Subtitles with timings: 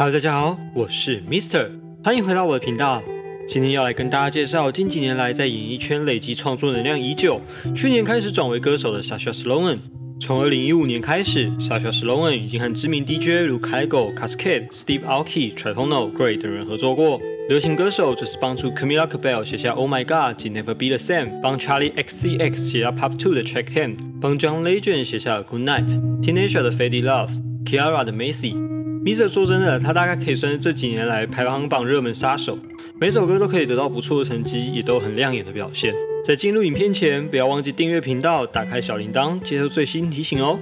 [0.00, 1.70] Hello，大家好，我是 Mister，
[2.04, 3.02] 欢迎回到我的频道。
[3.48, 7.40] 今天要来跟大家介绍近几年来在演艺圈累积创作能量已久，
[7.74, 9.78] 去年开始转为歌手的 Sasha Sloan。
[10.20, 17.20] 从2015年开始，Sasha Sloan 已经和知名 DJ 如 Kygo、Cascade、Steve Aoki、Trifono、Gray 等人合作过。
[17.48, 23.16] 流行歌手则是帮助 Camila Cabello 写下 Oh My God 及 Never Be the Same，帮 Charlie XCX 写下 Pop
[23.20, 28.67] Two 的 Check Ten，帮 John Legend 写下 Good Night，Teenager 的 Faded Love，Kiara 的 Macy。
[29.08, 32.58] Mister 说真的，他大概可以算是这几年来排行榜热门杀手，
[33.00, 35.94] 每首歌都可以得到不错的成绩，也都很亮眼的表现。
[36.22, 40.58] 在进入影片前，不要忘记订阅频道，打开小铃铛，接受最新提醒哦。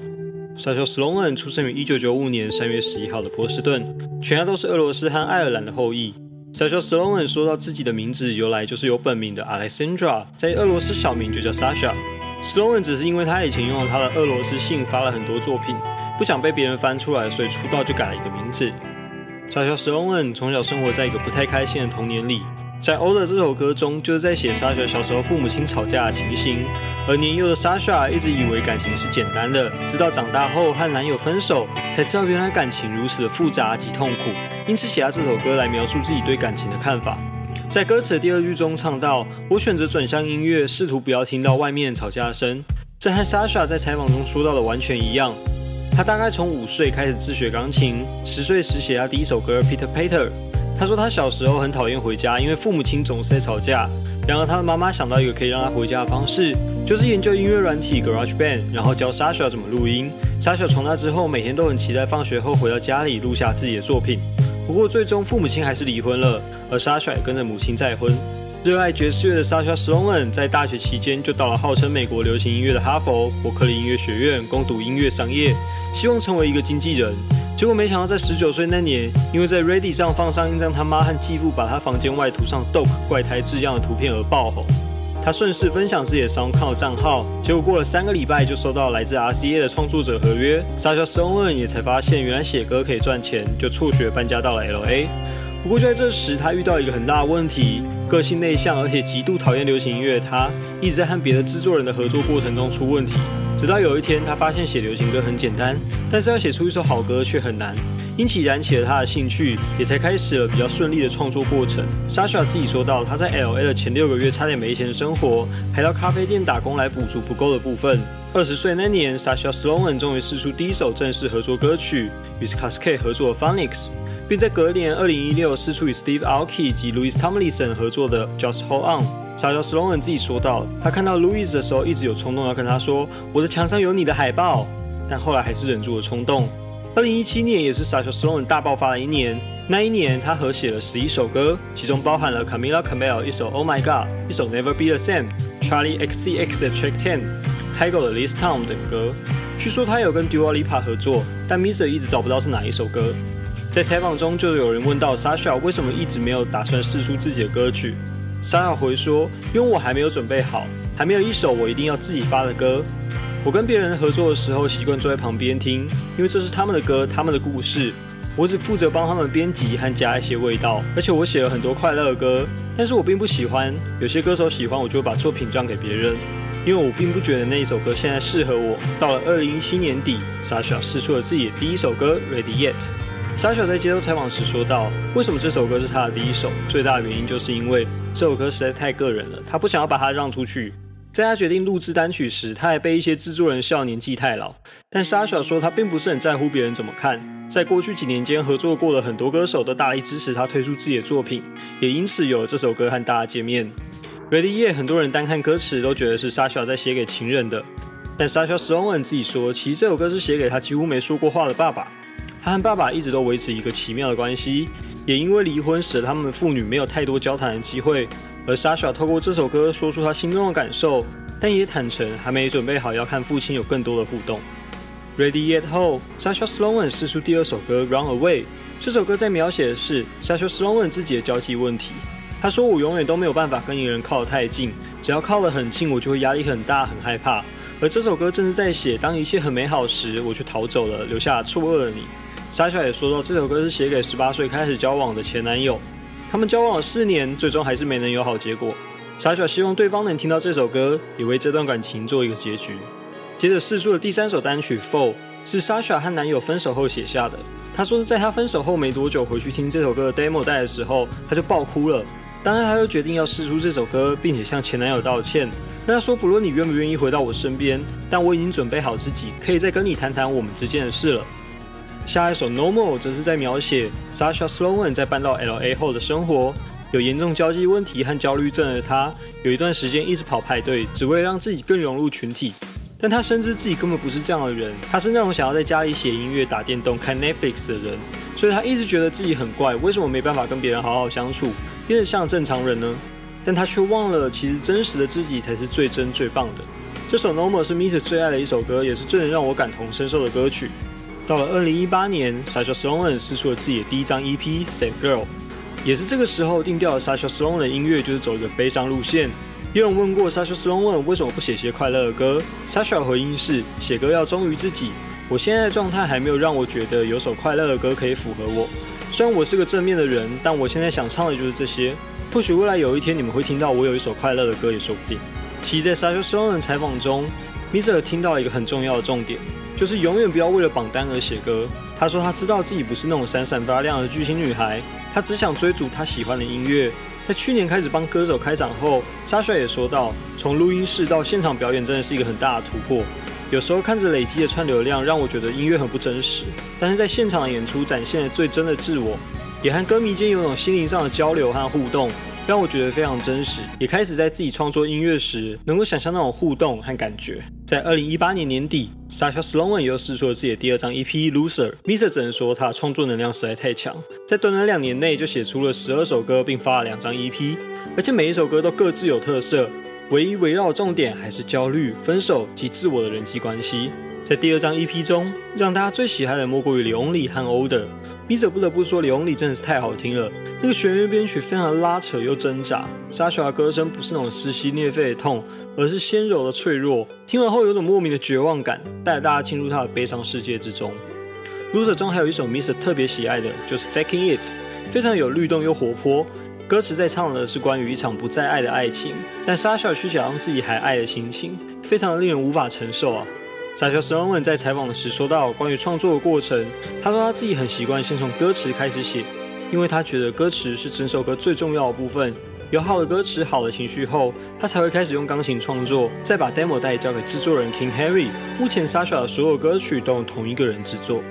[0.57, 3.85] Sasha Sloan 出生于1995年3月11号的波士顿，
[4.23, 6.15] 全家都是俄罗斯和爱尔兰的后裔。
[6.53, 11.93] Sasha Sloan 说到自己的名字由来就是有本名的 Alexandra，在俄罗斯小名就叫 Sasha。
[12.45, 15.75] Sloan 只是因为他以前用了他的俄罗斯姓发了很多作品。
[16.19, 18.71] 不想被别人翻出来，所以出道就改了一个名字。
[19.49, 22.43] 小小 Sloan 从小生活在一个不太开心的童年里，
[22.81, 26.65] 在《Old》这首歌中，就是在写莎莎小时候父母亲吵架的情形。
[27.07, 34.31] 而年幼的莎莎一直以为感情是简单的，直到长大后和男友分手，才知道原来感情如此的复杂及痛苦。
[34.67, 37.17] 因此写下这首歌来描述自己对感情的看法。
[37.71, 42.65] 在歌词的第二句中唱到：“我选择转向音乐，试图不要听到外面吵架声。”
[42.99, 45.35] 这和 Sasha 在采访中说到的完全一样。
[45.97, 50.27] 他大概从五岁开始自学钢琴，十岁时写下第一首歌《Peter Peter》。
[50.79, 53.89] 他说他小时候很讨厌回家，因为父母亲总是在吵架。
[54.29, 60.11] 然而他的妈妈想到一个可以让他回家的方式，就是研究音乐软体 Garage Band，然后教 Sasha 怎么录音。
[60.39, 64.21] Sasha 从那之后每天都很期待放学后回到家里录下自己的作品。
[64.67, 68.13] 不过最终父母亲还是离婚了，而 Sasha 也跟着母亲再婚。
[68.67, 75.55] 热爱爵士乐的 Sasha Sloan 在大学期间就到了号称美国流行音乐的哈佛伯克利音乐学院攻读音乐商业，
[75.95, 77.15] 希望成为一个经纪人。
[77.57, 84.67] 结果没想到在十九岁那年，因为在 Ready 上放上一张他妈和继父把他房间外涂上 Dog 怪胎字样的图片而爆红。
[85.23, 90.61] 他顺势分享自己的 SoundCloud 账号，结果过了三个礼拜就收到来自 RCA 的创作者合约。
[90.77, 95.07] Sasha Sloan 也才发现原来写歌可以赚钱，就辍学搬家到了 LA。
[95.67, 100.21] 不过就在这时，他遇到一个很大的问题：个性内向，而且极度讨厌流行音乐。
[100.21, 100.49] 他
[100.81, 103.15] 一直在和别的制作人的合作过程中出问题。
[103.59, 105.77] 直到有一天，他发现写流行歌很简单，
[106.09, 107.75] 但是要写出一首好歌却很难，
[108.17, 111.85] 因此燃起了他的兴趣，也才开始了比较顺利的创作过程。
[112.09, 117.99] Sasha 自己说到，他在 LA 的前六个月差点没钱生活，还到咖啡店打工来补足不够的部分。
[118.37, 123.87] 二十岁那年，Sasha Sloan 终于试出第一首正式合作歌曲，与 Cascade 合作的 Phoenix。
[124.29, 129.03] 并在隔年二零一六试出与 Steve Aoki 及 Louis Tomlinson 合作的 Just Hold On。
[129.39, 134.67] Sasha Sloan 自己说到，他看到 Louis 的时候，一直有冲动要跟他说：“我的墙上有你的海报。”
[135.09, 136.47] 但后来还是忍住了冲动。
[136.95, 139.41] 二零一七年也是 Sasha Sloan 大爆发的一年。
[139.67, 147.21] 那一年，他合写了十一首歌，其中包含了 Camila Cabello 一首 Oh My God，一首 Never Be the Same，Charlie XCX 的 Track 10）
[147.77, 149.15] Track Ten，Kygo 的 This Town 等歌。
[149.59, 153.15] 据说他有跟 Dua Lipa 合作，但 Misa 一直找不到是哪一首歌。
[153.71, 157.95] 在采访中，就有人问到 Sasha 为什么一直没有打算试出自己的歌曲。
[158.43, 160.67] Sasha 回说：“因为我还没有准备好，
[160.97, 162.83] 还没有一首我一定要自己发的歌。
[163.45, 167.93] 我跟别人合作的时候，习惯坐在旁边听，因为这是他们的歌，他们的故事。
[168.37, 170.83] 我只负责帮他们编辑和加一些味道。
[170.95, 173.73] 而且我写了很多快乐的歌，但是我并不喜欢。
[173.99, 176.15] 有些歌手喜欢，我就会把作品让给别人，
[176.67, 178.77] 因为我并不觉得那一首歌现在适合我。
[178.99, 182.75] 到了二零一七年底，Sasha 试出了自己的第一首歌《Ready Yet》。”
[183.39, 186.51] Sasha 在接受采访时说道：“为什么这首歌是他的第一首？
[186.67, 190.73] 最大的原因就是因为这首歌实在太个人了，他不想要把它让出去。
[191.13, 194.53] 在他决定录制单曲时，他还被一些制作人笑年纪太老。
[194.91, 197.49] 但 Sasha 说他并不是很在乎别人怎么看。
[197.49, 201.45] 在过去几年间，合作过的很多歌手都大力支持他推出自己的作品，
[201.79, 203.71] 也因此有了这首歌和大家见面。
[204.29, 207.65] Ready Yet，很多人单看歌词都觉得是 Sasha 在写给情人的，
[208.19, 211.87] 但 Sasha Sloan 自己说，其实这首歌是写给他几乎没说过话的爸爸。”
[212.43, 214.69] 他和爸爸一直都维持一个奇妙的关系，
[215.07, 218.09] 也因为离婚使得他们父女没有太多交谈的机会。
[218.49, 221.07] 而 Sasha 透过这首歌说出他心中的感受，
[221.41, 224.41] 但也坦诚还没准备好要看父亲有更多的互动。
[225.17, 228.43] Ready Yet 后，Sasha Sloan 试出第二首歌《Run Away》。
[228.81, 231.93] 这首歌在描写的是 Sasha Sloan 自己的交际问题。
[232.41, 234.73] 他说：“我永远都没有办法跟一个人靠得太近，
[235.03, 237.43] 只要靠得很近，我就会压力很大，很害怕。”
[237.81, 242.03] 而这首歌正是在写当一切很美好时，我却逃走了，留下错愕的你。
[242.53, 245.79] 沙小也说到，这首歌是写给十八岁开始交往的前男友，
[246.31, 248.75] 他们交往了四年，最终还是没能有好结果。
[249.19, 252.77] 沙小希望对方能听到这首歌，也为这段感情做一个结局。
[253.39, 255.11] 接着试出的第三首单曲《Fall》
[255.45, 257.39] 是 Sasha 和男友分手后写下的，
[257.75, 262.03] 他说是在他分手后没多久回去听这首歌的 demo 带的时候，他就爆哭了。
[262.43, 265.49] 当然，他就决定要试出这首歌，并且向前男友道歉。
[265.87, 271.25] 跟他说，不论你愿不愿意回到我身边，但我已经准备好自己，可以再跟你谈谈我们之间的事了。
[272.07, 276.55] 下一首 Normal 则是在描写 Sasha Sloan 在搬到 LA 后的生活。
[276.93, 279.13] 有严重交际问题和焦虑症的他，
[279.43, 282.55] 有一段时间一直跑派对，只为了让自己更融入群体。
[282.99, 287.99] 但他深知自己根本不是这样的人，他是那种想要在家里写音乐、打电动、看 Netflix 的人，
[288.37, 291.51] 所以他一直觉得自己很怪，为什么没办法跟别人好好相处，
[291.87, 292.95] 变得像正常人呢？
[293.45, 296.65] 但他却忘了，其实真实的自己才是最真最棒的。
[297.09, 300.71] 这首 Normal 是 Mr 最爱的一首歌，也是最能让我感同身受的歌曲。
[301.27, 305.21] 到了二零一八年，Sasha Sloan 试出了自己的第一张 EP《Save Girl》。
[305.85, 309.31] 也是这个时候定调的 Sasha Sloan 的音乐就是走一个悲伤路线。
[309.73, 314.91] 有人问过 Sasha Sloan 为什么不写些快乐的歌，Sasha 回应是写歌要忠于自己。
[315.29, 318.69] 我现在的状态还没有让我觉得有首快乐的歌可以符合我。
[319.11, 321.95] 虽然我是个正面的人，但我现在想唱的就是这些。
[322.33, 325.19] 或许未来有一天你们会听到我有一首快乐的歌也说不定。
[325.65, 327.25] 其实，在沙丘受访的采访中
[327.73, 329.41] ，Mr 听到一个很重要的重点，
[329.77, 331.67] 就是永远不要为了榜单而写歌。
[331.99, 334.81] 他说他知道自己不是那种闪闪发亮的巨星女孩。
[335.13, 336.93] 他只想追逐他喜欢的音乐。
[337.27, 343.03] 在去年开始帮歌手开场后，沙帅也说到，从录音室到现场表演真的是一个很大的突破。
[343.53, 346.43] 有时候看着累积的串流量，让我觉得音乐很不真实。
[346.81, 349.17] 但是在现场的演出展现了最真的自我，
[349.63, 352.11] 也和歌迷间有种心灵上的交流和互动，
[352.45, 353.61] 让我觉得非常真实。
[353.79, 357.41] 也开始在自己创作音乐时，能够想象那种互动和感觉。
[357.65, 361.73] 在二零一八年年底，Sasha Sloan 又试出了自己的第二张 EP《Loser》。
[361.85, 367.57] Mr 只能说他创作能量实在太强，在短短两年内就写出了十二首歌，并发了两张 EP，
[367.97, 369.71] 而且每一首歌都各自有特色。
[370.11, 373.91] 唯一围绕重点还是焦虑、分手及自我的人际关系。
[374.25, 377.85] 在第二张 EP 中，让大家最喜爱的莫过于李荣利和 Older。
[378.29, 382.85] Mr 不得不说李荣利真的是太好听了，那个弦乐编曲非常拉扯又挣扎。
[383.11, 385.43] Sasha 的歌声不是那种撕心裂肺的痛。
[385.79, 390.91] 而是纤柔的脆弱，听完后有种莫名的绝望感，带大家进入他的悲伤世界之中。
[391.75, 394.41] Loser 中还有一首 Mr 特别喜爱的，就是 Faking It，
[394.91, 396.27] 非常有律动又活泼。
[396.69, 399.13] 歌词在唱的是关于一场不再爱的爱情，
[399.47, 403.25] 但 Sasha 却假装自己还爱的心情，非常的令人无法承受啊。
[403.77, 406.67] Sasha Sloan 在采访时说到关于创作的过程，
[407.01, 409.23] 他说他自己很习惯先从歌词开始写，
[409.71, 412.35] 因为他觉得歌词是整首歌最重要的部分。
[412.73, 418.27] 有好的歌词、好的情绪后，他才会开始用钢琴创作，再把 demo 带交给制作人 King Harry。
[418.59, 421.23] 目前 Sasha 的所有歌曲都由同一个人制作。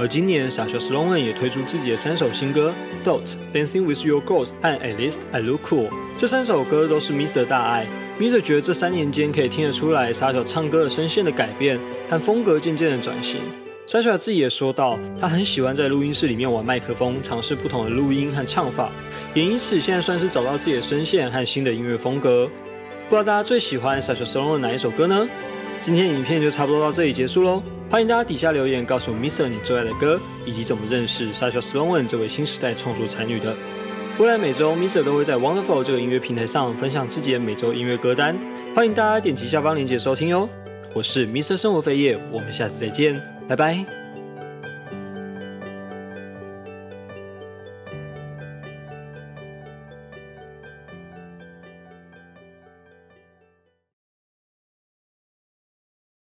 [0.00, 2.72] 而今年 Sasha Sloan 也推出自己的三首新歌
[3.54, 5.88] 《》、《Dancing with Your Ghost》和《At Least I Look Cool》。
[6.16, 7.86] 这三首歌都是 Mr 大爱。
[8.20, 11.78] Mr 觉得这三年间可以听得出来 Sasha 唱歌的声线的改变
[12.08, 13.40] 和风格渐渐的转型。
[13.86, 18.90] Sasha 自己也说到，他很喜欢在录音室里面玩麦克风，尝试不同的录音和唱法。
[19.34, 22.48] 也因此，现在算是找到自己的声线和新的音乐风格。
[23.08, 25.28] 不知道大家最喜欢 Sasha Solo 的哪一首歌呢？
[25.82, 27.60] 今天影片就差不多到这里结束喽。
[27.90, 33.52] 欢迎大家底下留言告诉 Mr 你最爱的歌，以及怎么认识 Sasha Sloan 这位新时代创作才女的。
[34.18, 38.36] 未来每周 Mr 都会在 Wonderful 这个音乐平台上分享自己的每周音乐歌单，
[38.76, 40.48] 欢迎大家点击下方链接收听哦。
[40.94, 44.01] 我是 Mr 生活飞叶，我们下次再见，拜拜。